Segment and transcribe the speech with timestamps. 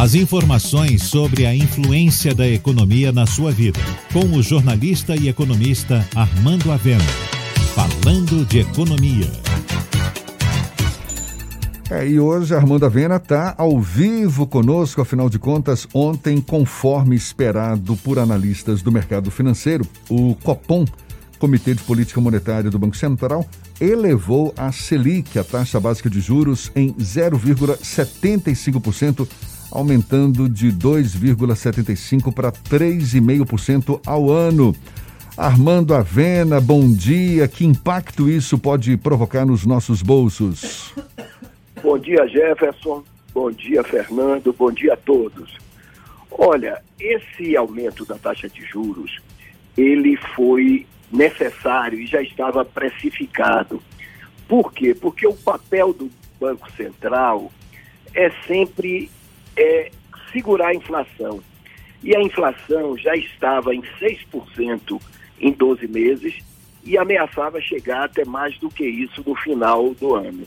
[0.00, 3.78] As informações sobre a influência da economia na sua vida,
[4.10, 7.04] com o jornalista e economista Armando Avena.
[7.74, 9.30] Falando de economia.
[11.90, 17.94] É, e hoje Armando Avena está ao vivo conosco, afinal de contas, ontem, conforme esperado
[17.96, 20.86] por analistas do mercado financeiro, o Copom,
[21.38, 23.46] Comitê de Política Monetária do Banco Central,
[23.78, 29.28] elevou a Selic, a taxa básica de juros, em 0,75%
[29.70, 34.74] aumentando de 2,75% para 3,5% ao ano.
[35.36, 37.48] Armando Avena, bom dia.
[37.48, 40.94] Que impacto isso pode provocar nos nossos bolsos?
[41.82, 43.02] Bom dia, Jefferson.
[43.32, 44.52] Bom dia, Fernando.
[44.52, 45.56] Bom dia a todos.
[46.30, 49.18] Olha, esse aumento da taxa de juros,
[49.76, 53.82] ele foi necessário e já estava precificado.
[54.46, 54.94] Por quê?
[54.94, 57.50] Porque o papel do Banco Central
[58.14, 59.10] é sempre
[59.56, 59.90] é
[60.32, 61.42] segurar a inflação.
[62.02, 65.00] E a inflação já estava em 6%
[65.40, 66.34] em 12 meses
[66.84, 70.46] e ameaçava chegar até mais do que isso no final do ano.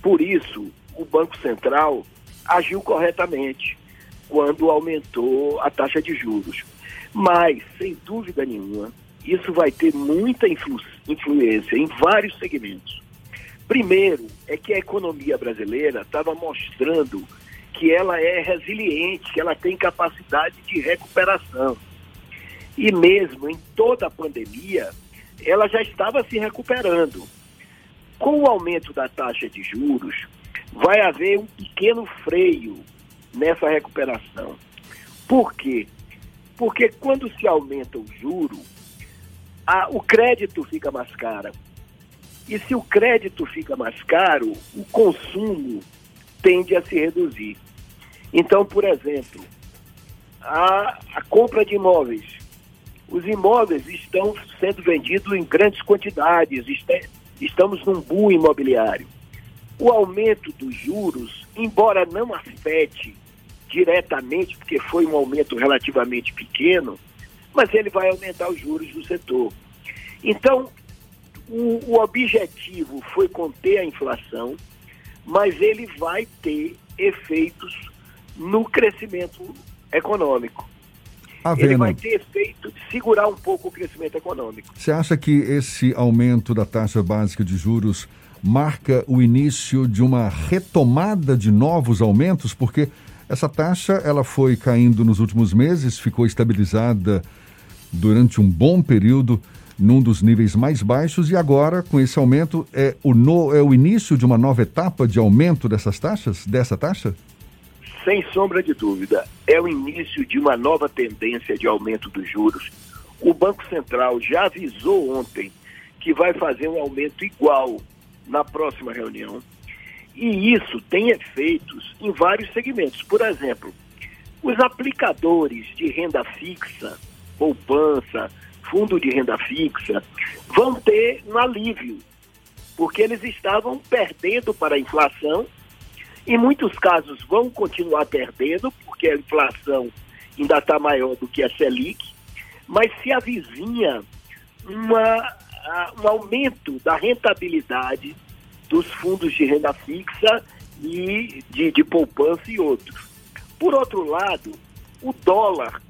[0.00, 2.06] Por isso, o Banco Central
[2.46, 3.76] agiu corretamente
[4.28, 6.62] quando aumentou a taxa de juros.
[7.12, 8.92] Mas, sem dúvida nenhuma,
[9.24, 13.02] isso vai ter muita influ influência em vários segmentos.
[13.68, 17.26] Primeiro, é que a economia brasileira estava mostrando
[17.74, 21.76] que ela é resiliente, que ela tem capacidade de recuperação.
[22.78, 24.90] E mesmo em toda a pandemia,
[25.44, 27.26] ela já estava se recuperando.
[28.18, 30.26] Com o aumento da taxa de juros,
[30.72, 32.78] vai haver um pequeno freio
[33.34, 34.56] nessa recuperação.
[35.28, 35.86] Por quê?
[36.56, 38.58] Porque quando se aumenta o juro,
[39.66, 41.52] a, o crédito fica mais caro.
[42.48, 45.80] E se o crédito fica mais caro, o consumo
[46.42, 47.56] tende a se reduzir.
[48.36, 49.44] Então, por exemplo,
[50.42, 52.24] a, a compra de imóveis.
[53.08, 56.66] Os imóveis estão sendo vendidos em grandes quantidades,
[57.40, 59.06] estamos num boom imobiliário.
[59.78, 63.16] O aumento dos juros, embora não afete
[63.68, 66.98] diretamente, porque foi um aumento relativamente pequeno,
[67.52, 69.52] mas ele vai aumentar os juros do setor.
[70.24, 70.70] Então,
[71.48, 74.56] o, o objetivo foi conter a inflação,
[75.24, 77.93] mas ele vai ter efeitos
[78.36, 79.54] no crescimento
[79.92, 80.68] econômico.
[81.44, 81.68] Avena.
[81.68, 84.68] Ele vai ter efeito de segurar um pouco o crescimento econômico.
[84.74, 88.08] Você acha que esse aumento da taxa básica de juros
[88.42, 92.54] marca o início de uma retomada de novos aumentos?
[92.54, 92.88] Porque
[93.28, 97.22] essa taxa ela foi caindo nos últimos meses, ficou estabilizada
[97.92, 99.40] durante um bom período
[99.78, 103.74] num dos níveis mais baixos e agora, com esse aumento, é o, no, é o
[103.74, 107.14] início de uma nova etapa de aumento dessas taxas, dessa taxa?
[108.04, 112.70] Sem sombra de dúvida, é o início de uma nova tendência de aumento dos juros.
[113.20, 115.50] O Banco Central já avisou ontem
[116.00, 117.80] que vai fazer um aumento igual
[118.26, 119.42] na próxima reunião.
[120.14, 123.02] E isso tem efeitos em vários segmentos.
[123.02, 123.72] Por exemplo,
[124.42, 126.98] os aplicadores de renda fixa,
[127.38, 128.30] poupança,
[128.70, 130.02] fundo de renda fixa,
[130.54, 131.98] vão ter um alívio,
[132.76, 135.46] porque eles estavam perdendo para a inflação.
[136.26, 139.90] Em muitos casos vão continuar perdendo, porque a inflação
[140.38, 142.14] ainda está maior do que a Selic,
[142.66, 144.02] mas se avizinha
[144.64, 145.36] uma,
[146.02, 148.16] um aumento da rentabilidade
[148.68, 150.42] dos fundos de renda fixa
[150.82, 153.06] e de, de poupança e outros.
[153.58, 154.52] Por outro lado,
[155.02, 155.80] o dólar,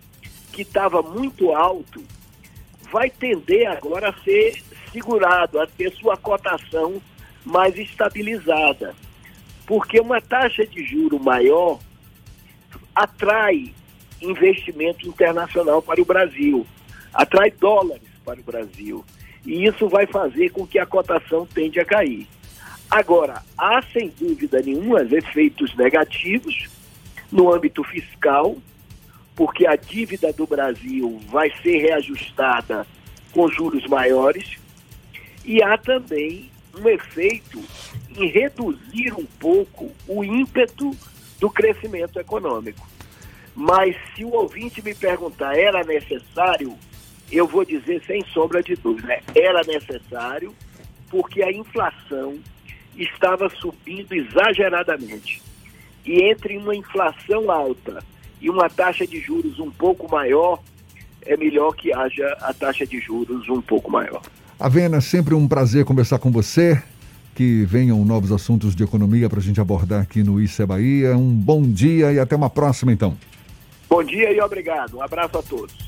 [0.53, 2.03] que estava muito alto,
[2.91, 4.63] vai tender agora a ser
[4.93, 7.01] segurado, a ter sua cotação
[7.45, 8.95] mais estabilizada.
[9.67, 11.79] Porque uma taxa de juro maior
[12.95, 13.73] atrai
[14.21, 16.67] investimento internacional para o Brasil,
[17.13, 19.05] atrai dólares para o Brasil.
[19.45, 22.27] E isso vai fazer com que a cotação tende a cair.
[22.91, 26.69] Agora, há sem dúvida nenhuma efeitos negativos
[27.31, 28.57] no âmbito fiscal,
[29.35, 32.87] porque a dívida do Brasil vai ser reajustada
[33.33, 34.57] com juros maiores,
[35.45, 37.61] e há também um efeito
[38.17, 40.91] em reduzir um pouco o ímpeto
[41.41, 42.87] do crescimento econômico.
[43.55, 46.77] Mas se o ouvinte me perguntar, era necessário?
[47.31, 50.55] Eu vou dizer sem sombra de dúvida, era necessário,
[51.09, 52.39] porque a inflação
[52.97, 55.43] estava subindo exageradamente.
[56.05, 58.03] E entre uma inflação alta
[58.41, 60.61] e uma taxa de juros um pouco maior,
[61.23, 64.23] é melhor que haja a taxa de juros um pouco maior.
[64.59, 66.83] Avena, sempre um prazer conversar com você.
[67.35, 71.17] Que venham novos assuntos de economia para a gente abordar aqui no Isso Bahia.
[71.17, 73.17] Um bom dia e até uma próxima, então.
[73.89, 74.97] Bom dia e obrigado.
[74.97, 75.84] Um abraço a todos.